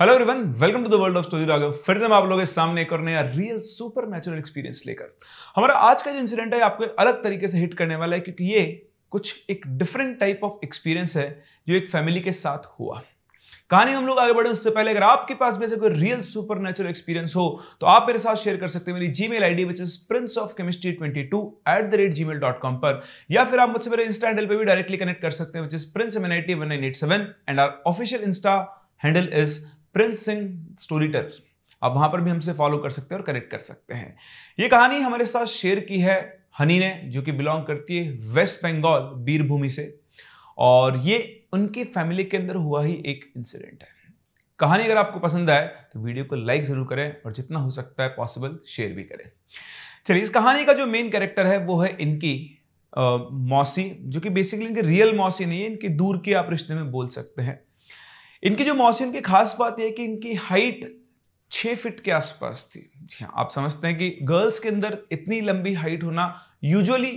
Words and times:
Hello 0.00 0.12
everyone 0.12 0.42
welcome 0.60 0.84
to 0.84 0.88
the 0.90 0.94
world 1.00 1.16
of 1.16 1.24
story 1.24 1.44
Raghav 1.46 1.72
फिर 1.86 1.98
से 1.98 2.08
मैं 2.08 2.16
आप 2.16 2.24
लोगों 2.24 2.36
के 2.38 2.44
सामने 2.46 2.82
एक 2.82 2.92
और 2.92 3.00
नया 3.00 3.20
रियल 3.22 3.58
सुपर 3.62 4.06
नेचुरल 4.08 4.38
एक्सपीरियंस 4.38 4.82
लेकर। 4.86 5.10
हमारा 5.56 5.74
आज 5.88 6.02
का 6.02 6.12
जो 6.12 6.18
इंसिडेंट 6.18 6.54
है, 6.54 6.60
आपको 6.60 6.84
अलग 6.84 7.22
तरीके 7.24 7.48
से 7.48 7.58
हिट 7.58 7.74
करने 7.78 7.96
वाला 7.96 8.16
है, 8.16 8.20
क्योंकि 8.20 8.44
ये 8.44 8.62
कुछ 9.12 9.34
एक 9.50 9.66
डिफरेंट 9.68 10.18
टाइप 10.20 10.44
ऑफ़ 10.44 10.64
एक्सपीरियंस 10.64 11.16
है, 11.16 11.42
जो 11.68 11.74
एक 11.74 11.90
फैमिली 11.90 12.20
के 12.20 12.32
साथ 12.32 12.66
हुआ। 12.78 13.02
कहानी 13.70 13.92
हम 13.92 14.06
लोग 14.06 14.18
आगे 14.18 14.32
बढ़े, 14.32 14.50
उससे 14.50 14.70
पहले 14.70 14.90
अगर 14.90 15.02
आपके 15.02 15.34
पास 15.34 15.58
में 15.58 15.66
से 15.66 15.76
कोई 15.76 15.90
रियल 15.90 16.22
सुपर 16.24 16.58
नेचुरल 16.58 16.88
एक्सपीरियंस 16.90 17.36
हो 17.36 17.46
तो 17.80 17.86
आप 17.88 18.06
मेरे 18.06 18.18
साथ 18.18 18.36
शेयर 18.36 18.56
कर 18.56 18.68
सकते 18.68 18.90
हैं। 18.90 18.98
मेरी 18.98 19.10
Gmail 19.12 19.44
ID 19.44 19.64
which 19.64 19.80
is 19.80 19.96
prince 20.08 20.38
of 20.38 20.54
chemistry 20.56 20.92
twenty 20.92 21.22
two 21.24 21.42
at 21.68 21.90
the 21.90 21.94
rate 21.94 22.12
G 22.12 22.24
mail 22.24 22.38
dot 22.38 22.60
com 22.60 22.76
पर, 22.76 23.02
या 23.30 23.44
फिर 23.44 23.60
आप 23.60 23.70
मुझसे 23.70 23.90
मेरे 23.90 24.04
इंस्टा 24.04 24.28
हैंडल 24.28 24.46
पर 24.46 24.56
भी 24.56 24.64
डायरेक्टली 24.64 24.96
कनेक्ट 24.96 25.22
कर 25.22 25.30
सकते 25.40 25.58
हैं 25.58 25.64
which 25.64 25.74
is 25.74 25.86
prince 25.94 26.16
M 26.16 26.26
N 26.26 26.32
I 26.32 26.40
T 26.40 26.54
one 26.54 26.68
nine 26.68 26.84
eight 26.84 26.96
seven 26.96 27.26
and 27.48 27.60
our 27.60 27.82
official 27.86 28.22
insta 28.22 28.56
handle 29.02 29.28
is 29.42 29.58
prince 29.94 30.24
Singh 30.24 30.48
story 30.80 31.08
teller 31.08 31.32
आप 31.82 31.92
वहाँ 31.94 32.08
पर 32.08 32.20
भी 32.20 32.30
हमसे 32.30 32.52
फॉलो 32.54 32.78
कर 32.78 32.90
सकते 32.90 33.14
हैं 33.14 33.20
और 33.20 33.26
कनेक्ट 33.26 33.50
कर 33.50 33.58
सकते 33.60 33.94
हैं। 33.94 34.16
ये 34.58 34.68
कहानी 34.68 35.00
हमारे 35.00 35.26
साथ 35.26 35.46
शेयर 35.48 35.80
की 35.80 36.00
है 36.00 36.18
हनी 36.58 36.78
ने 36.78 36.90
जो 37.06 37.22
कि 37.22 37.32
बिलोंग 37.32 37.64
करती 37.64 37.98
है 37.98 38.10
वेस्ट 38.32 38.62
बंगाल 38.64 39.02
बीरभूमि 39.24 39.70
से। 39.70 39.94
और 40.58 40.96
ये 40.98 41.18
उनकी 41.52 41.84
फैमिली 41.86 42.24
के 42.24 42.36
अंदर 42.36 42.56
हुआ 42.56 42.82
ही 42.84 42.92
एक 43.06 43.24
इंसिडेंट 43.36 43.82
है। 43.82 43.88
कहानी 44.60 44.84
अगर 44.84 44.96
आपको 44.96 45.20
पसंद 45.20 45.50
आए 45.50 45.66
तो 45.92 46.00
वीडियो 46.00 46.24
को 46.24 46.36
लाइक 46.36 46.64
ज़रूर 46.64 46.86
करें 46.86 47.22
और 47.26 47.32
जितना 47.32 47.58
हो 47.58 47.70
सकता 47.70 48.02
है 48.02 48.08
पॉसिबल 48.08 48.58
शेयर 48.68 48.92
भी 48.92 49.02
करें। 49.04 49.30
चलिए 50.06 50.22
इस 50.22 50.30
कहानी 50.30 50.64
का 50.64 50.72
जो 50.72 50.86
मेन 50.86 51.10
कैरेक्टर 51.10 51.46
है 51.46 51.58
वो 51.64 51.80
है 51.80 51.96
इनकी 52.00 52.34
आ, 52.92 53.16
मौसी 53.32 53.90
जो 54.02 54.20
कि 54.20 54.30
बेसिकली 54.30 54.66
इनकी 54.66 54.80
रियल 54.82 55.16
मौसी 55.16 55.46
नहीं 55.46 55.60
है 55.60 55.66
इनकी 55.66 55.88
दूर 55.96 56.18
की 56.24 56.32
आप 56.32 56.50
रिश्ते 56.50 56.74
में 56.74 56.90
बोल 56.90 57.08
सकते 57.08 57.42
हैं। 57.42 57.60
इनकी 58.42 58.64
जो 58.64 58.74
मौसी, 58.74 59.04
उनकी 59.04 59.20
खास 59.20 59.56
बात 59.58 59.80
यह 59.80 59.90
कि 59.90 60.04
इनकी 60.04 60.34
हाइट 60.34 60.96
छः 61.50 61.74
फिट 61.74 62.00
के 62.00 62.10
आसपास 62.10 62.68
थी। 62.72 62.80
जी 63.02 63.24
हाँ 63.24 63.32
आप 63.36 63.50
समझते 63.50 63.86
हैं 63.86 63.96
कि 63.98 64.08
गर्ल्स 64.22 64.58
के 64.58 64.68
अंदर 64.68 64.98
इतनी 65.12 65.40
लंबी 65.40 65.72
हाइट 65.74 66.04
होना 66.04 66.34
यूजुअली 66.64 67.12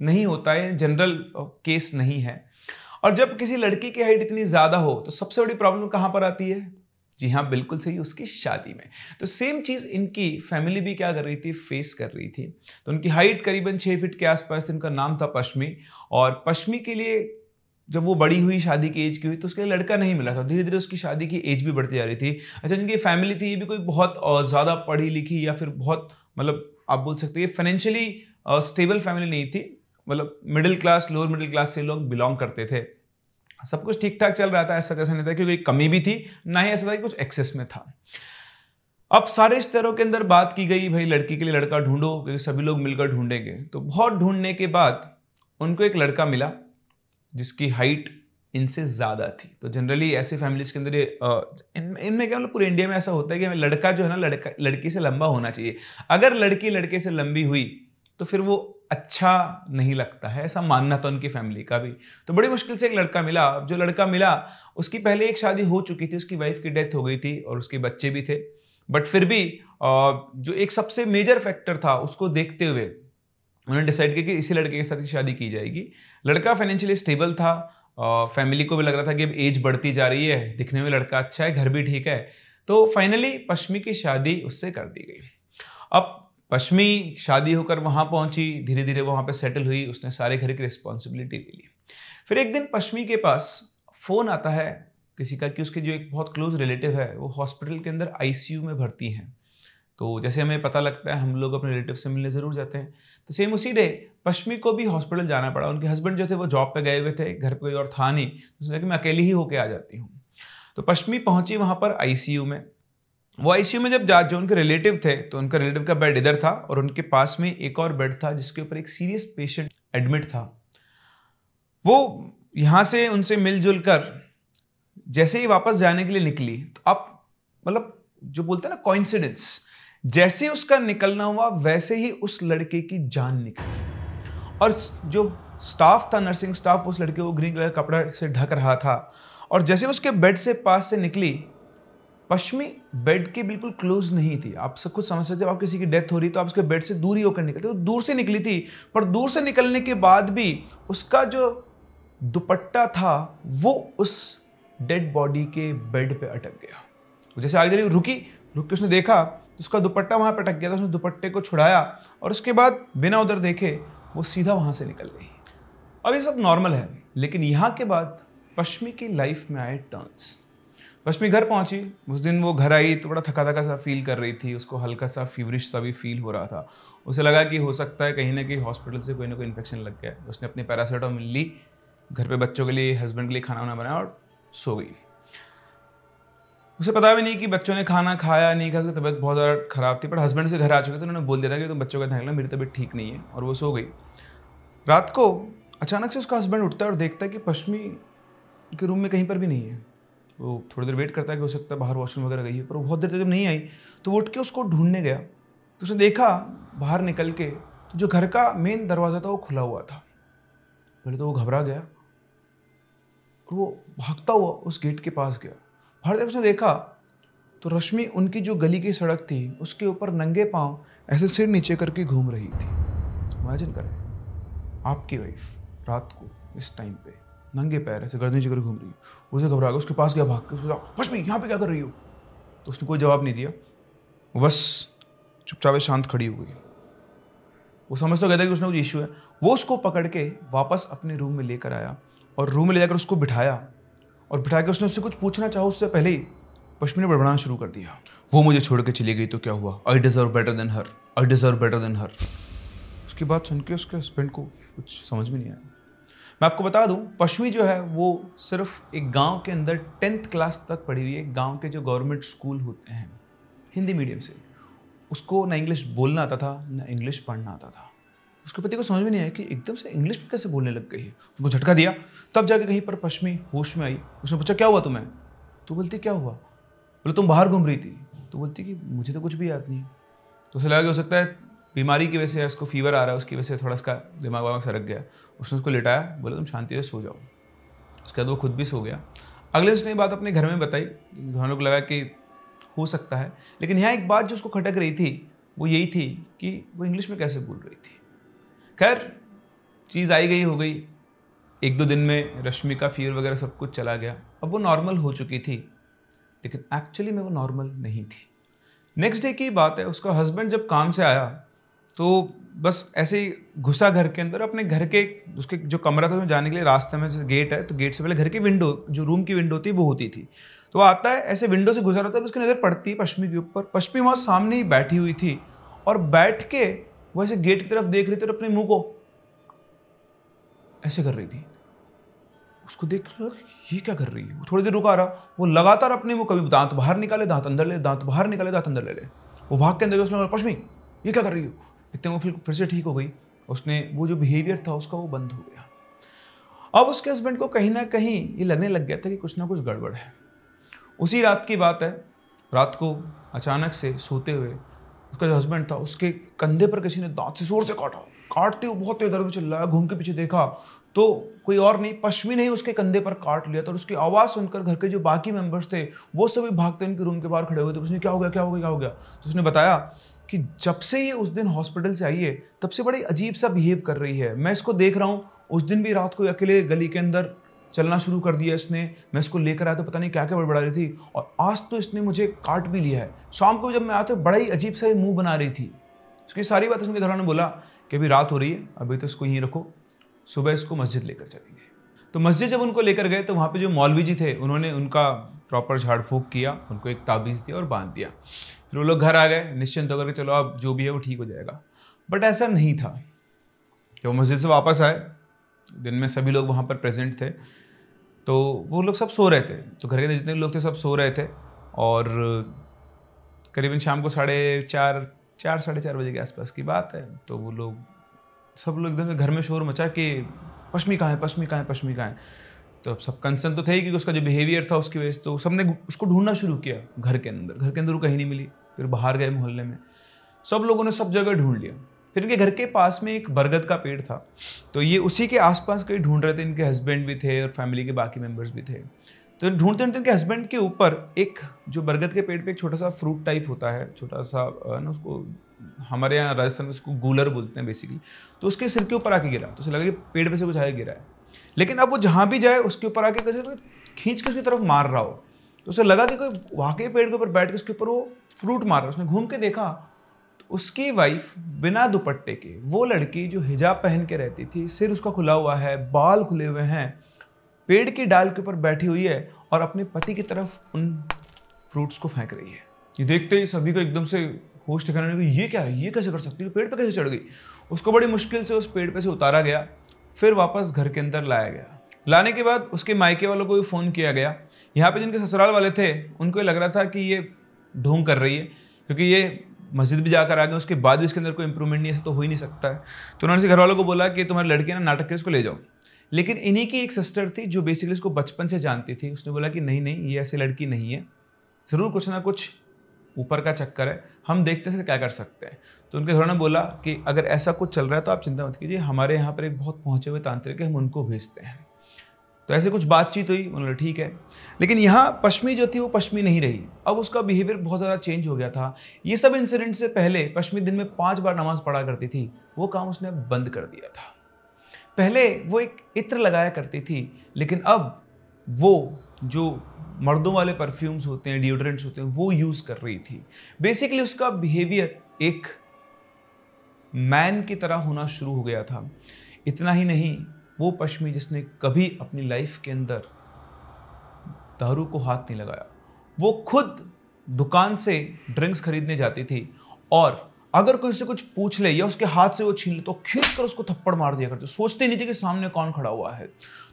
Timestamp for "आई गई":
300.12-300.42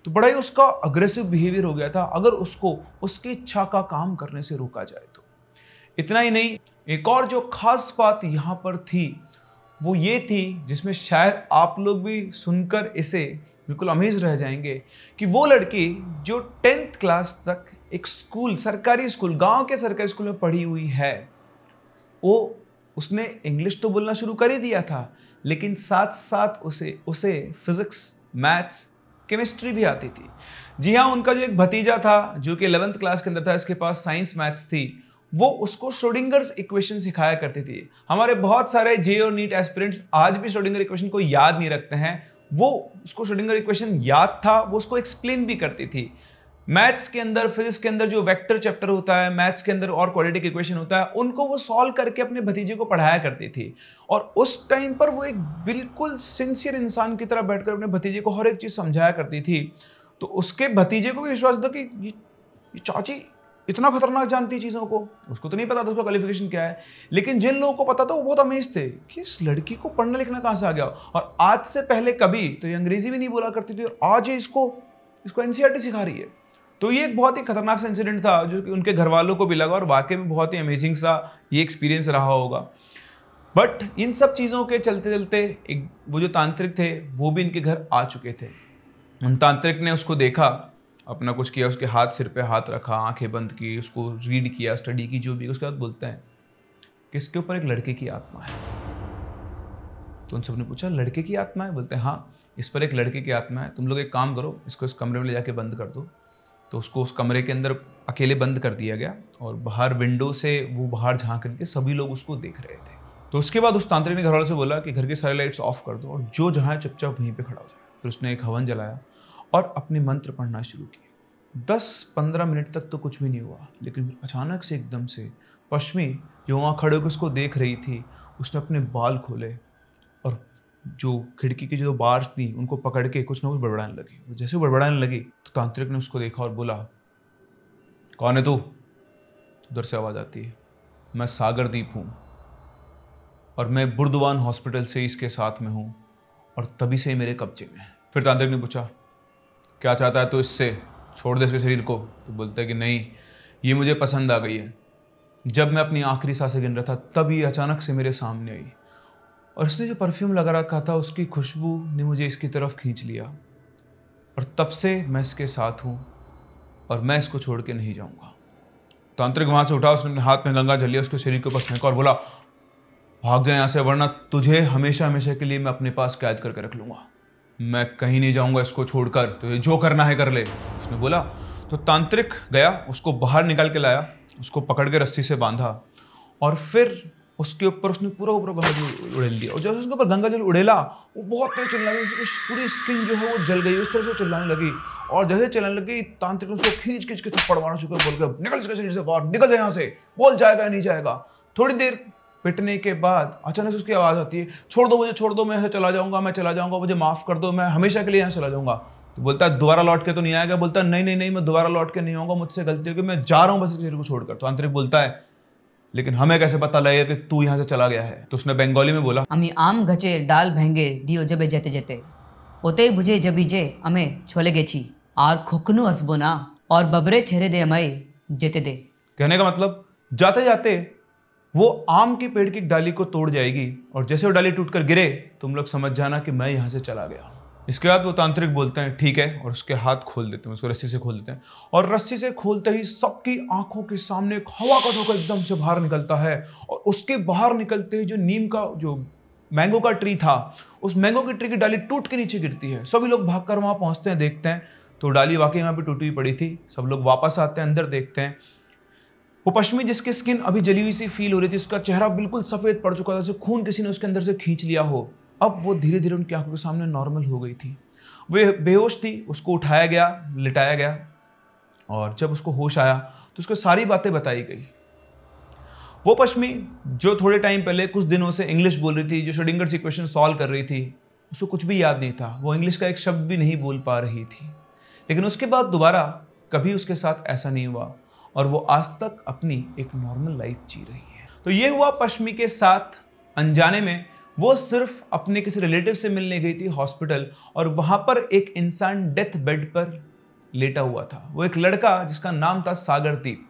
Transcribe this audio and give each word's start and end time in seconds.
तो 0.05 0.11
बड़ा 0.11 0.27
ही 0.27 0.33
उसका 0.33 0.63
अग्रेसिव 0.85 1.23
बिहेवियर 1.25 1.63
हो 1.63 1.73
गया 1.73 1.89
था, 1.89 2.03
अगर 2.05 2.29
उसको 2.29 2.77
उसकी 3.03 3.31
इच्छा 3.31 3.63
का 3.65 3.81
काम 3.81 4.15
करने 4.15 4.43
से 4.43 4.57
रोका 4.57 4.83
जाए 4.83 5.05
तो। 5.15 5.23
इतना 5.97 6.19
ही 6.19 6.31
नहीं, 6.31 6.57
एक 6.87 7.07
और 7.07 7.25
जो 7.25 7.41
खास 7.53 7.93
बात 7.99 8.21
यहाँ 8.23 8.55
पर 8.55 8.77
थी, 8.77 9.05
वो 9.79 9.95
ये 9.95 10.19
थी 10.21 10.65
जिसमें 10.67 10.93
शायद 10.93 11.43
आप 11.51 11.75
लोग 11.79 12.03
भी 12.03 12.31
सुनकर 12.33 12.91
इसे 12.95 13.23
बिल्कुल 13.67 13.89
अमेज 13.89 14.23
रह 14.23 14.35
जाएँगे 14.35 14.81
कि 15.19 15.25
वो 15.25 15.45
लड़की 15.45 15.87
जो 16.25 16.39
टेंथ 16.63 16.95
क्लास 16.95 17.41
तक 17.47 17.65
एक 17.93 18.07
स्कूल 18.07 18.55
सरकारी 18.55 19.09
स्कूल 19.09 19.35
गाँव 19.35 19.65
के 19.65 19.77
सरकारी 19.77 20.07
स्कूल 20.07 20.27
में 20.27 20.37
पढ़ी 20.39 20.63
हुई 20.63 20.87
है, 20.87 21.29
वो 22.23 22.59
उसने 22.97 23.23
इंग्लिश 23.45 23.79
तो 23.81 23.89
बोलना 23.89 24.13
शुरू 24.13 24.33
कर 24.33 24.51
ही 24.51 24.57
दिया 24.57 24.81
था, 24.81 25.13
लेकिन 25.45 25.75
साथ 25.75 26.13
साथ 26.13 26.61
उसे 26.65 26.97
उसे 27.07 27.31
फिजिक्स 27.65 28.03
मैथ्स 28.35 28.87
केमिस्ट्री 29.29 29.71
भी 29.71 29.83
आती 29.83 30.07
थी। 30.07 30.29
जी 30.79 30.95
हाँ 30.95 31.07
उनका 31.11 31.33
जो 31.33 31.41
एक 31.41 31.57
भतीजा 31.57 31.97
था, 31.97 32.35
जो 32.39 32.55
कि 32.55 32.65
इलेवंथ 32.65 32.93
क्लास 32.93 33.21
के 33.21 33.29
अंदर 33.29 33.47
था, 33.47 33.53
इसके 33.53 33.73
पास 33.73 34.03
साइंस 34.03 34.33
मैथ्स 34.37 34.65
थी, 34.65 35.03
वो 35.33 35.47
उसको 35.47 35.91
श्रोडिंगर्स 35.91 36.53
इक्वेशन 36.59 36.99
सिखाया 36.99 37.33
करती 37.35 37.61
थी। 37.61 37.89
हमारे 38.09 38.35
बहुत 38.35 38.71
सारे 38.71 38.95
जे 38.97 39.19
और 39.19 39.31
नीट 39.33 39.53
एस्पिरेंट्स 39.53 40.01
आज 40.13 40.37
भी 40.37 40.49
श्रोडिंगर 40.49 40.81
इक्वेशन 40.81 41.09
को 41.09 41.19
याद 41.19 41.59
नहीं 41.59 41.69
रखते 41.69 41.95
हैं 41.95 42.32
वो 42.53 42.91
उसको 43.05 43.25
श्रोडिंगर 43.25 43.55
इक्वेशन 43.55 43.99
याद 44.01 44.41
था, 44.45 44.59
वो 44.61 44.77
उसको 44.77 44.97
एक्सप्लेन 44.97 45.45
भी 45.45 45.55
करती 45.55 45.87
थी। 45.87 46.11
मैथ्स 46.67 47.07
के 47.07 47.19
अंदर 47.19 47.47
फिजिक्स 47.47 47.77
के 47.77 47.89
अंदर 47.89 48.07
जो 48.07 48.21
वेक्टर 48.23 48.59
चैप्टर 48.59 48.89
होता 48.89 49.15
है 49.17 49.33
मैथ्स 49.33 49.61
के 49.61 49.71
अंदर 49.71 49.89
और 49.89 50.09
क्वाड्रेटिक 50.09 50.45
इक्वेशन 50.45 50.75
होता 50.75 50.99
है, 50.99 51.05
उनको 51.05 51.45
वो 51.45 51.57
सॉल्व 51.57 51.93
करके 51.93 52.21
अपने 52.21 52.41
भतीजे 52.41 52.75
को 52.75 52.85
पढ़ाया 52.85 53.17
करती 53.17 53.49
थी। 53.49 53.73
और 54.09 54.33
उस 54.37 54.69
टाइम 54.69 54.93
पर 54.93 55.09
वो 55.09 55.23
एक 55.23 55.39
बिल्कुल 55.65 56.17
सिंसियर 56.17 56.75
इंसान 56.75 57.15
की 57.15 57.25
तरह 57.25 57.41
बैठकर 57.41 57.71
अपने 57.71 57.87
भतीजे 57.87 58.21
को 58.21 58.31
हर 58.31 58.47
एक 58.47 58.57
चीज़ 58.57 58.73
समझाया 58.73 59.11
करती 59.11 59.41
थी। 59.41 59.71
तो 60.21 60.27
उसके 60.27 60.67
भतीजे 60.67 61.11
को 61.11 61.21
भी 61.21 61.29
विश्वास 61.29 61.55
था 61.55 61.67
कि 61.67 61.89
ये 62.01 62.13
चाची 62.79 63.13
इतना 63.69 63.89
खतरनाक 63.89 64.27
जानती 64.27 64.59
चीज़ों 64.59 64.85
को। 64.85 65.07
उसको 65.31 65.49
तो 65.49 65.57
नहीं 65.57 65.67
पता 65.67 65.83
था 65.83 65.87
उसका 65.87 66.01
क्वालिफिकेशन 66.01 66.47
क्या 66.49 66.63
है। 66.63 66.83
लेकिन 67.11 67.39
जिन 67.39 67.55
लोगों 67.55 67.73
को 67.73 67.83
पता 67.83 68.05
था, 68.05 68.13
वो 68.13 68.23
बहुत 68.23 68.39
अमेज 68.39 68.75
थे 68.75 68.87
कि 68.89 69.21
इस 69.21 69.41
लड़की 69.41 69.75
को 69.75 69.89
पढ़ना 69.89 70.17
लिखना 70.17 70.39
कहाँ 70.39 70.55
से 70.55 70.65
आ 70.65 70.71
गया। 70.71 70.85
और 70.85 71.35
आज 71.41 71.65
से 71.65 71.81
पहले 71.81 72.13
कभी 72.13 72.47
तो 72.49 72.67
ये 72.67 72.73
अंग्रेज़ी 72.73 73.11
भी 73.11 73.17
नहीं 73.17 73.29
बोला 73.29 73.49
करती 73.49 73.73
थी 73.73 73.83
और 73.83 73.97
आज 74.03 74.29
ही 74.29 74.35
इसको 74.35 74.71
इसको 75.25 75.41
एनसीआरटी 75.41 75.79
सिखा 75.79 76.03
रही 76.03 76.19
है। 76.19 76.27
तो 76.81 76.91
ये 76.91 77.05
एक 77.05 77.15
बहुत 77.17 77.37
ही 77.37 77.43
खतरनाक 77.43 77.79
सा 77.79 77.87
इंसिडेंट 77.87 78.19
था, 78.19 78.43
जो 78.43 78.61
कि 78.61 78.71
उनके 78.71 78.93
घर 78.93 79.07
वालों 79.07 79.35
को 79.35 79.45
भी 79.45 79.55
लगा 79.55 79.75
और 79.75 79.85
वाकई 79.85 80.15
में 80.15 80.29
बहुत 80.29 80.53
ही 80.53 80.59
अमेजिंग 80.59 80.95
सा 80.95 81.39
ये 81.53 81.61
एक्सपीरियंस 81.61 82.07
रहा 82.07 82.31
होगा। 82.31 82.59
बट 83.55 83.99
इन 83.99 84.11
सब 84.11 84.33
चीज़ों 84.33 84.65
के 84.65 84.79
चलते 84.79 85.11
चलते 85.11 85.57
एक, 85.69 85.89
वो 86.09 86.19
जो 86.19 86.27
तांत्रिक 86.27 86.77
थे, 86.79 86.99
वो 86.99 87.31
भी 87.31 87.41
इनके 87.41 87.61
घर 87.61 87.87
आ 87.93 88.03
चुके 88.05 88.31
थे। 88.31 88.47
उन 89.21 89.35
तांत्रिक 89.35 89.81
ने 89.81 89.91
उसको 89.91 90.15
देखा 90.15 90.72
अपना 91.07 91.31
कुछ 91.31 91.49
किया, 91.49 91.67
उसके 91.67 91.85
हाथ 91.85 92.07
सिर 92.07 92.27
पे 92.27 92.41
हाथ 92.41 92.61
रखा, 92.69 92.95
आँखें 92.95 93.31
बंद 93.31 93.51
की, 93.51 93.79
उसको 93.79 94.11
रीड 94.13 94.57
किया 94.57 94.75
स्टडी 94.75 95.07
की, 95.07 95.19
जो 95.19 95.35
भी, 95.35 95.47
उसके 95.47 95.65
बाद 95.65 95.73
बोलते 95.73 96.05
हैं 96.05 96.23
कि 97.11 97.17
इसके 97.17 97.39
ऊपर 97.39 97.55
एक 97.55 97.63
लड़के 97.63 97.93
की 97.93 98.07
आत्मा 98.07 98.41
है? 98.41 98.53
तो 100.29 100.35
उन 100.35 100.41
सबने 100.41 100.63
पूछा, 100.63 100.89
लड़के 100.89 101.23
की 101.23 101.35
आत्मा 101.35 101.65
है? 101.65 101.71
बोलते 101.71 101.95
हैं 101.95 102.03
हाँ 102.03 102.35
इस 102.57 102.69
पर 102.69 102.83
एक 102.83 102.93
लड़के 102.93 103.21
की 103.21 103.31
आत्मा 103.31 103.61
है। 103.61 103.69
तुम 103.69 103.87
लोग 103.87 103.99
एक 103.99 104.13
काम 104.13 104.35
करो, 104.35 104.61
इसको 104.67 104.85
इस 104.85 104.93
कमरे 104.93 105.19
में 105.19 105.27
ले 105.27 105.33
जाके 105.33 105.51
बंद 105.51 105.75
कर 105.75 105.85
दो। 105.85 106.07
तो 106.71 106.77
उसको 106.79 107.01
उस 107.01 107.11
कमरे 107.11 107.41
के 107.41 107.51
अंदर 107.51 107.71
अकेले 108.09 108.35
बंद 108.35 108.59
कर 108.59 108.73
दिया 108.73 108.95
गया 108.95 109.15
और 109.41 109.55
बाहर 109.55 109.93
विंडो 109.93 110.33
से 110.33 110.69
वो 110.71 110.87
बाहर 110.87 111.17
झाँक 111.17 111.47
रही 111.47 111.57
थी, 111.57 111.65
सभी 111.65 111.93
लोग 111.93 112.11
उसको 112.11 112.35
देख 112.35 112.61
रहे 112.61 112.75
थे। 112.75 113.03
तो 113.31 113.39
उसके 113.39 113.59
बाद 113.59 113.75
उस 113.75 113.89
तांत्रिक 113.89 114.17
ने 114.17 114.23
घर 114.23 114.31
वालों 114.31 114.45
से 114.45 114.53
बोला 114.53 114.79
कि, 114.79 114.91
घर 114.91 115.07
के 115.07 115.15
सारे 115.15 115.33
लाइट्स 115.33 115.59
ऑफ़ 115.59 115.81
कर 115.81 115.97
दो 115.97 116.09
और 116.09 116.21
जो 116.21 116.51
जहाँ 116.51 116.77
चुपचाप 116.77 117.19
वहीं 117.19 117.33
पर 117.33 117.43
खड़ा 117.43 117.61
हो 117.61 117.67
जाए। 117.67 117.81
फिर 118.01 118.09
उसने 118.09 118.31
एक 118.31 118.45
हवन 118.45 118.65
जलाया। 118.65 118.99
और 119.53 119.73
अपने 119.77 119.99
मंत्र 119.99 120.31
पढ़ना 120.31 120.61
शुरू 120.61 120.85
किए। 120.85 121.63
दस 121.67 122.13
पंद्रह 122.15 122.45
मिनट 122.45 122.71
तक 122.73 122.89
तो 122.91 122.97
कुछ 122.97 123.21
भी 123.23 123.29
नहीं 123.29 123.41
हुआ, 123.41 123.67
लेकिन 123.83 124.11
अचानक 124.23 124.63
से 124.63 124.75
एकदम 124.75 125.05
से 125.05 125.31
पश्चिमी 125.71 126.07
जो 126.47 126.57
वहाँ 126.57 126.75
खड़े 126.79 126.95
होकर 126.95 127.07
उसको 127.07 127.29
देख 127.31 127.57
रही 127.57 127.75
थी, 127.77 128.03
उसने 128.39 128.61
अपने 128.61 128.79
बाल 128.79 129.17
खोले 129.17 129.53
और 130.25 130.45
जो 130.83 131.19
खिड़की 131.39 131.67
की 131.67 131.77
जो 131.77 131.93
बार्स 131.93 132.27
थी, 132.29 132.51
उनको 132.53 132.77
पकड़ 132.77 133.07
के 133.07 133.23
कुछ 133.23 133.43
ना 133.43 133.49
कुछ 133.49 133.59
बड़बड़ाने 133.61 133.93
लगी। 133.93 134.35
जैसे 134.35 134.57
बड़बड़ाने 134.57 134.97
लगी 134.97 135.19
तो 135.19 135.51
तांत्रिक 135.55 135.89
ने 135.89 135.97
उसको 135.97 136.19
देखा 136.19 136.43
और 136.43 136.51
बोला, 136.51 136.75
कौन 138.19 138.37
है 138.37 138.43
तू? 138.43 138.53
उधर 139.71 139.83
से 139.83 139.97
आवाज़ 139.97 140.17
आती 140.17 140.43
है, 140.43 140.53
मैं 141.13 141.27
सागरदीप 141.27 141.91
हूँ 141.95 142.05
और 143.57 143.67
मैं 143.67 143.95
बुर्दवान 143.95 144.37
हॉस्पिटल 144.37 144.85
से 144.85 145.05
इसके 145.05 145.29
साथ 145.29 145.61
में 145.61 145.69
हूँ 145.69 145.93
और 146.57 146.65
तभी 146.79 146.97
से 146.97 147.15
मेरे 147.15 147.33
कब्जे 147.33 147.69
में 147.73 147.85
फिर 148.13 148.23
तांत्रिक 148.23 148.49
ने 148.51 148.57
पूछा 148.57 148.87
क्या 149.83 149.93
चाहता 149.93 150.19
है 150.19 150.25
तो 150.25 150.39
इससे? 150.39 150.77
छोड़ 151.17 151.39
दे 151.39 151.45
इसके 151.45 151.59
शरीर 151.59 151.81
को। 151.81 151.97
तो 151.97 152.33
बोलता 152.33 152.61
है 152.61 152.67
कि 152.67 152.73
नहीं, 152.73 153.05
ये 153.65 153.73
मुझे 153.73 153.93
पसंद 153.93 154.31
आ 154.31 154.37
गई 154.37 154.57
है। 154.57 154.73
जब 155.47 155.71
मैं 155.71 155.81
अपनी 155.81 156.01
आखिरी 156.01 156.33
साँसें 156.33 156.61
गिन 156.61 156.75
रहा 156.75 156.95
था 156.95 156.95
तब 157.15 157.31
ये 157.31 157.43
अचानक 157.43 157.81
से 157.81 157.93
मेरे 157.93 158.11
सामने 158.11 158.51
आई। 158.51 158.65
और 159.57 159.65
उसने 159.65 159.87
जो 159.87 159.95
परफ्यूम 159.95 160.33
लगा 160.33 160.51
रखा 160.51 160.81
था, 160.81 160.95
उसकी 160.95 161.25
खुशबू 161.25 161.85
ने 161.85 162.03
मुझे 162.03 162.27
इसकी 162.27 162.47
तरफ़ 162.47 162.75
खींच 162.75 163.03
लिया। 163.03 163.23
और 164.37 164.43
तब 164.57 164.67
से 164.67 165.05
मैं 165.07 165.21
इसके 165.21 165.47
साथ 165.47 165.85
हूँ 165.85 166.05
और 166.89 167.01
मैं 167.01 167.17
इसको 167.17 167.39
छोड़ 167.39 167.61
के 167.61 167.73
नहीं 167.73 167.93
जाऊँगा। 167.93 168.35
तांत्रिक 169.17 169.47
वहाँ 169.47 169.63
से 169.63 169.73
उठा, 169.73 169.91
उसने 169.91 170.21
हाथ 170.21 170.37
में 170.37 170.55
गंगा 170.55 170.75
जलिया 170.75 171.01
उसके 171.01 171.17
शरीर 171.17 171.41
के 171.41 171.49
ऊपर 171.49 171.59
फेंका 171.59 171.87
और 171.87 171.95
बोला, 171.95 172.13
भाग 173.23 173.45
जाए 173.45 173.55
यहाँ 173.55 173.67
से, 173.67 173.79
वरना 173.79 174.07
तुझे 174.07 174.61
हमेशा 174.61 175.07
हमेशा 175.07 175.33
के 175.33 175.45
लिए 175.45 175.59
मैं 175.59 175.71
अपने 175.71 175.91
पास 175.91 176.15
कैद 176.15 176.39
करके 176.39 176.61
रख 176.61 176.75
लूँगा। 176.75 177.07
मैं 177.65 177.85
कहीं 177.97 178.19
नहीं 178.19 178.33
जाऊँगा 178.33 178.61
इसको 178.61 178.85
छोड़कर 178.85 179.25
तो 179.41 179.49
ये 179.49 179.57
जो 179.59 179.77
करना 179.77 180.05
है 180.05 180.15
कर 180.15 180.31
ले। 180.31 180.43
उसने 180.43 180.97
बोला 180.97 181.19
तो 181.71 181.77
तांत्रिक 181.79 182.33
गया, 182.53 182.85
उसको 182.89 183.13
बाहर 183.15 183.45
निकाल 183.45 183.69
के 183.69 183.79
लाया, 183.79 184.07
उसको 184.39 184.61
पकड़ 184.63 184.89
के 184.89 184.99
रस्सी 184.99 185.23
से 185.23 185.35
बांधा, 185.37 185.69
और 186.41 186.55
फिर 186.55 187.11
उसके 187.39 187.65
ऊपर 187.65 187.89
उसने 187.89 188.09
पूरा 188.09 188.33
ऊपर 188.33 188.51
गंगा 188.51 188.69
जल 188.69 189.17
उड़ेल 189.17 189.39
दिया। 189.39 189.53
और 189.53 189.59
जैसे 189.59 189.75
उसके 189.75 189.91
ऊपर 189.91 190.05
गंगा 190.07 190.29
जल 190.29 190.41
उड़ेला, 190.43 190.73
वो 191.17 191.23
बहुत 191.25 191.55
तेज 191.55 191.67
चलने 191.67 191.85
लगी, 191.85 192.01
उसकी 192.01 192.47
पूरी 192.47 192.67
स्किन 192.69 193.05
जो 193.05 193.15
है 193.15 193.31
वो 193.31 193.45
जल 193.45 193.61
गई, 193.61 193.77
उस 193.77 193.93
तरह 193.93 194.03
से 194.03 194.13
चिल्लाने 194.13 194.45
लगी। 194.45 194.71
और 195.11 195.27
जैसे 195.27 195.47
चलने 195.47 195.73
लगी, 195.73 196.01
तांत्रिक 196.21 196.51
उसको 196.51 196.71
खींच 196.81 197.07
खींच 197.07 197.21
के 197.21 197.29
थप्पड़ 197.29 197.57
मारना 197.59 197.77
शुरू 197.77 197.95
बोल 197.95 198.15
के, 198.15 198.43
निकल 198.43 198.57
इसके 198.57 198.75
शरीर 198.75 198.91
से 198.91 199.01
बाहर, 199.01 199.23
निकल 199.25 199.47
जाए 199.47 199.57
यहाँ 199.57 199.71
से, 199.71 199.85
बोल 200.17 200.35
जाएगा 200.35 200.67
नहीं 200.67 200.81
जाएगा? 200.81 201.15
थोड़ी 201.55 201.75
देर 201.75 201.99
पिटने 202.43 202.77
के 202.77 202.93
बाद 202.95 203.39
अचानक 203.45 203.71
से 203.71 203.77
उसकी 203.77 203.93
आवाज़ 203.93 204.17
आती 204.19 204.39
है 204.39 204.47
छोड़ 204.71 204.87
दो 204.89 204.97
मुझे 204.97 205.11
छोड़ 205.13 205.33
दो 205.33 205.45
मैं 205.45 205.67
चला 205.67 205.91
जाऊँगा 205.91 206.21
मैं 206.21 206.31
चला 206.31 206.53
जाऊँगा 206.53 206.77
मुझे 206.77 206.93
माफ़ 206.95 207.23
कर 207.27 207.37
दो 207.37 207.51
मैं 207.51 207.65
हमेशा 207.69 208.03
के 208.03 208.11
लिए 208.11 208.19
यहाँ 208.19 208.31
चला 208.31 208.49
जाऊँगा। 208.49 208.73
तो 209.17 209.21
बोलता 209.21 209.45
है 209.45 209.57
दोबारा 209.59 209.83
लौट 209.83 210.05
के 210.05 210.13
तो 210.13 210.21
नहीं 210.21 210.33
आएगा। 210.33 210.55
बोलता 210.55 210.79
है 210.79 210.87
नहीं 210.87 211.03
नहीं 211.03 211.15
नहीं 211.17 211.31
मैं 211.31 211.43
दोबारा 211.45 211.69
लौट 211.69 211.93
के 211.93 212.01
नहीं 212.01 212.15
आऊँगा 212.15 212.33
मुझसे 212.35 212.63
गलती 212.63 212.89
होगी 212.89 213.01
मैं 213.01 213.21
जा 213.23 213.43
रहा 213.43 213.53
हूँ 213.53 213.61
बस 213.61 213.75
तेरे 213.75 213.97
को 213.97 214.03
छोड़कर। 214.03 214.33
तो 214.33 214.47
आंतरिक 214.47 214.73
बोलता 214.73 215.01
है 215.01 215.21
लेकिन 215.93 216.15
हमें 216.15 216.39
कैसे 216.39 216.57
पता 216.57 216.79
लगेगा 216.79 217.03
कि 217.05 217.15
तू 217.27 217.41
यहाँ 217.43 217.57
से 217.57 217.63
चला 217.65 217.87
गया 217.87 218.01
है? 218.03 218.27
तो 218.31 218.35
उसने 218.35 218.53
बंगाली 218.55 218.91
में 218.91 219.03
बोला 219.03 219.23
हमें 219.31 219.49
आम 219.59 219.85
घचे 219.85 220.17
डाल 220.25 220.51
भेंगे 220.51 220.89
दियो 221.05 221.23
जबे 221.25 221.47
जेते 221.47 221.69
जेते। 221.69 222.01
ओते 222.65 222.89
बुझे 222.91 223.19
जबीजे 223.19 223.61
हमें 223.83 224.25
छोले 224.27 224.51
गेछी 224.51 224.85
और 225.17 225.37
खोखनू 225.47 225.85
हसबो 225.85 226.15
ना 226.15 226.33
और 226.71 226.85
बबरे 226.87 227.21
छेरे 227.21 227.49
दे 227.49 227.59
हमें 227.59 228.03
जेते 228.33 228.59
दे। 228.59 228.71
कहने 229.17 229.37
का 229.37 229.43
मतलब 229.43 229.83
जाते 230.11 230.43
जाते 230.43 230.75
वो 231.55 231.85
आम 231.89 232.15
की 232.15 232.27
पेड़ 232.27 232.49
की 232.49 232.59
डाली 232.59 232.91
को 232.91 233.05
तोड़ 233.05 233.29
जाएगी 233.29 233.89
और 233.95 234.05
जैसे 234.05 234.27
वो 234.27 234.33
डाली 234.33 234.51
टूटकर 234.51 234.83
गिरे, 234.83 235.33
तुम 235.41 235.55
लोग 235.55 235.65
समझ 235.65 235.91
जाना 235.91 236.19
कि 236.19 236.31
मैं 236.31 236.49
यहाँ 236.49 236.69
से 236.69 236.79
चला 236.79 237.05
गया। 237.05 237.29
इसके 237.69 237.87
बाद 237.87 238.05
वो 238.05 238.11
तांत्रिक 238.11 238.53
बोलते 238.53 238.81
हैं, 238.81 238.97
ठीक 238.97 239.17
है, 239.17 239.41
और 239.45 239.51
उसके 239.51 239.73
हाथ 239.73 239.95
खोल 239.95 240.31
देते 240.31 240.49
हैं, 240.49 240.53
उसको 240.53 240.67
रस्सी 240.67 240.87
से 240.87 240.97
खोल 240.97 241.15
देते 241.15 241.31
हैं। 241.31 241.41
और 241.73 241.95
रस्सी 241.95 242.17
से 242.17 242.31
खोलते 242.31 242.69
ही 242.69 242.83
सबकी 242.83 243.47
आँखों 243.51 243.83
के 243.83 243.97
सामने 243.97 244.37
एक 244.37 244.45
हवा 244.59 244.79
का 244.79 244.91
झोंका 244.91 245.13
एकदम 245.13 245.35
से 245.35 245.55
बाहर 245.55 245.79
निकलता 245.79 246.15
है। 246.15 246.47
और 246.69 246.77
उसके 246.77 247.17
बाहर 247.17 247.53
निकलते 247.53 247.97
ही 247.97 248.05
जो 248.05 248.15
नीम 248.15 248.47
का, 248.47 248.73
जो 248.77 249.07
मैंगो 249.53 249.79
का 249.79 249.91
ट्री 249.91 250.15
था, 250.15 250.57
उस 250.83 250.97
मैंगो 250.97 251.21
की 251.21 251.33
ट्री 251.33 251.49
की 251.49 251.55
डाली 251.55 251.77
टूट 251.77 252.07
के 252.07 252.17
नीचे 252.17 252.39
गिरती 252.39 252.71
है। 252.71 252.85
सभी 252.85 253.07
लोग 253.07 253.25
भागकर 253.25 253.59
वहाँ 253.59 253.73
पहुँचते 253.73 254.09
हैं, 254.09 254.19
देखते 254.19 254.49
हैं। 254.49 254.61
तो 255.01 255.09
डाली 255.09 255.37
वाकई 255.37 255.61
वहाँ 255.61 255.73
पर 255.73 255.81
टूटी 255.81 256.07
हुई 256.07 256.15
पड़ी 256.15 256.33
थी। 256.33 256.59
सब 256.69 256.81
लोग 256.81 257.03
वापस 257.03 257.35
आते 257.39 257.61
हैं, 257.61 257.67
अंदर 257.67 257.85
देखते 257.85 258.21
हैं। 258.21 258.37
वो 259.45 259.51
पश्चिमी 259.51 259.83
जिसकी 259.83 260.13
स्किन 260.13 260.37
अभी 260.39 260.61
जली 260.61 260.81
हुई 260.81 260.91
सी 260.91 261.07
फील 261.07 261.33
हो 261.33 261.39
रही 261.39 261.49
थी, 261.49 261.55
उसका 261.55 261.79
चेहरा 261.79 262.07
बिल्कुल 262.09 262.43
सफ़ेद 262.43 262.79
पड़ 262.83 262.93
चुका 262.93 263.13
था 263.13 263.21
जैसे 263.21 263.33
खून 263.39 263.63
किसी 263.63 263.83
ने 263.83 263.89
उसके 263.89 264.07
अंदर 264.07 264.21
से 264.21 264.33
खींच 264.33 264.63
लिया 264.63 264.81
हो। 264.81 265.09
अब 265.41 265.57
वो 265.63 265.73
धीरे 265.75 265.99
धीरे 265.99 266.15
उनकी 266.15 266.35
आँखों 266.35 266.51
के 266.51 266.57
सामने 266.57 266.85
नॉर्मल 266.85 267.25
हो 267.25 267.39
गई 267.39 267.53
थी। 267.53 267.77
वे 268.31 268.45
बेहोश 268.45 268.95
थी, 268.97 269.25
उसको 269.29 269.53
उठाया 269.53 269.85
गया, 269.85 270.33
लिटाया 270.37 270.75
गया 270.75 270.97
और 271.89 272.15
जब 272.19 272.31
उसको 272.31 272.51
होश 272.51 272.77
आया 272.77 272.93
तो 272.95 273.39
उसको 273.39 273.55
सारी 273.55 273.85
बातें 273.85 274.11
बताई 274.13 274.41
गई। 274.41 274.67
वो 276.05 276.15
पश्चिमी, 276.15 276.53
जो 276.87 277.15
थोड़े 277.15 277.37
टाइम 277.39 277.61
पहले, 277.61 277.87
कुछ 277.87 278.05
दिनों 278.05 278.31
से 278.31 278.45
इंग्लिश 278.45 278.75
बोल 278.75 278.95
रही 278.95 279.09
थी, 279.11 279.21
जो 279.21 279.33
शोडिंगर 279.33 279.67
से 279.67 279.77
क्वेश्चन 279.77 280.05
सॉल्व 280.05 280.37
कर 280.37 280.49
रही 280.49 280.63
थी 280.63 280.95
उसको 281.31 281.45
कुछ 281.45 281.65
भी 281.65 281.81
याद 281.81 281.99
नहीं 281.99 282.11
था। 282.11 282.37
वो 282.41 282.55
इंग्लिश 282.55 282.75
का 282.75 282.87
एक 282.87 282.99
शब्द 282.99 283.27
भी 283.27 283.37
नहीं 283.37 283.57
बोल 283.57 283.79
पा 283.79 283.99
रही 283.99 284.23
थी। 284.25 284.45
लेकिन 285.09 285.25
उसके 285.25 285.45
बाद 285.45 285.65
दोबारा 285.65 286.03
कभी 286.51 286.73
उसके 286.73 286.95
साथ 286.95 287.27
ऐसा 287.27 287.49
नहीं 287.49 287.67
हुआ। 287.67 287.93
और 288.35 288.47
वो 288.47 288.57
आज 288.69 288.87
तक 288.99 289.23
अपनी 289.27 289.65
एक 289.79 289.95
नॉर्मल 289.95 290.37
लाइफ 290.37 290.65
जी 290.69 290.81
रही 290.81 291.19
है। 291.19 291.27
तो 291.45 291.51
ये 291.51 291.67
हुआ 291.67 291.89
पश्चिमी 291.91 292.33
के 292.33 292.47
साथ 292.47 292.97
अनजाने 293.37 293.81
में। 293.81 294.05
वो 294.37 294.55
सिर्फ़ 294.55 295.01
अपने 295.13 295.41
किसी 295.41 295.59
रिलेटिव 295.59 295.93
से 295.93 296.09
मिलने 296.09 296.39
गई 296.39 296.53
थी 296.53 296.67
हॉस्पिटल 296.67 297.25
और 297.55 297.67
वहाँ 297.67 297.97
पर 297.99 298.17
एक 298.33 298.53
इंसान 298.57 299.13
डेथ 299.13 299.37
बेड 299.37 299.65
पर 299.73 300.01
लेटा 300.53 300.81
हुआ 300.81 301.03
था। 301.03 301.27
वो 301.33 301.43
एक 301.45 301.57
लड़का 301.57 302.03
जिसका 302.03 302.31
नाम 302.31 302.63
था 302.67 302.73
सागरदीप। 302.73 303.47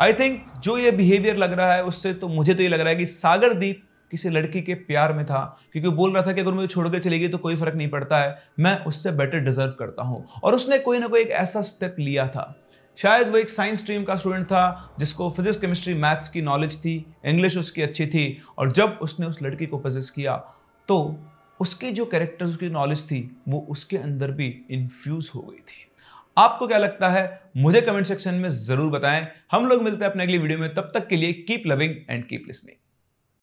आई 0.00 0.12
थिंक 0.12 0.42
जो 0.62 0.76
ये 0.78 0.90
बिहेवियर 0.92 1.36
लग 1.36 1.52
रहा 1.52 1.74
है 1.74 1.84
उससे 1.84 2.12
तो 2.14 2.28
मुझे 2.28 2.54
तो 2.54 2.62
ये 2.62 2.68
लग 2.68 2.80
रहा 2.80 2.88
है 2.88 2.96
कि 2.96 3.06
सागरदीप 3.06 3.82
किसी 4.12 4.28
लड़की 4.28 4.60
के 4.62 4.74
प्यार 4.74 5.12
में 5.12 5.24
था, 5.26 5.58
क्योंकि 5.72 5.88
बोल 5.88 6.12
रहा 6.12 6.22
था 6.26 6.32
कि 6.32 6.40
अगर 6.40 6.52
मुझे 6.52 6.66
छोड़कर 6.66 6.98
चली 6.98 7.18
गई 7.18 7.28
तो 7.28 7.38
कोई 7.38 7.56
फ़र्क 7.56 7.74
नहीं 7.74 7.88
पड़ता 7.88 8.18
है, 8.18 8.38
मैं 8.60 8.84
उससे 8.84 9.10
बेटर 9.12 9.40
डिजर्व 9.40 9.70
करता 9.78 10.02
हूँ। 10.02 10.24
और 10.42 10.54
उसने 10.54 10.78
कोई 10.78 10.98
ना 10.98 11.06
कोई 11.06 11.20
एक 11.20 11.30
ऐसा 11.30 11.62
स्टेप 11.62 11.96
लिया 11.98 12.26
था। 12.28 12.54
शायद 12.98 13.28
वो 13.28 13.36
एक 13.38 13.50
साइंस 13.50 13.78
स्ट्रीम 13.78 14.04
का 14.04 14.16
स्टूडेंट 14.16 14.44
था, 14.46 14.94
जिसको 14.98 15.30
फिजिक्स 15.30 15.56
केमिस्ट्री 15.56 15.94
मैथ्स 15.96 16.28
की 16.28 16.42
नॉलेज 16.42 16.76
थी 16.78 16.94
इंग्लिश 17.26 17.56
उसकी 17.58 17.82
अच्छी 17.82 18.06
थी, 18.06 18.42
और 18.58 18.72
जब 18.72 18.98
उसने 19.02 19.26
उस 19.26 19.42
लड़की 19.42 19.66
को 19.66 19.78
पजेस 19.78 20.10
किया 20.10 20.36
तो 20.88 21.16
उसकी 21.60 21.90
जो 21.90 22.04
कैरेक्टर्स 22.06 22.50
उसकी 22.50 22.68
नॉलेज 22.70 23.02
थी, 23.04 23.20
वो 23.48 23.66
उसके 23.70 23.96
अंदर 23.98 24.30
भी 24.30 24.46
इन्फ्यूज 24.70 25.30
हो 25.34 25.40
गई 25.40 25.58
थी। 25.58 25.84
आपको 26.36 26.66
क्या 26.66 26.78
लगता 26.78 27.08
है? 27.08 27.50
मुझे 27.56 27.80
कमेंट 27.80 28.06
सेक्शन 28.06 28.34
में 28.34 28.48
ज़रूर 28.48 28.90
बताएँ। 28.90 29.26
हम 29.52 29.66
लोग 29.68 29.82
मिलते 29.82 30.04
हैं 30.04 30.10
अपने 30.10 30.24
अगली 30.24 30.38
वीडियो 30.38 30.58
में। 30.58 30.74
तब 30.74 30.90
तक 30.94 31.06
के 31.08 31.16
लिए 31.16 31.32
keep 31.32 31.62
loving 31.66 31.94
and 32.10 32.26
keep 32.26 32.44
listening 32.46 32.78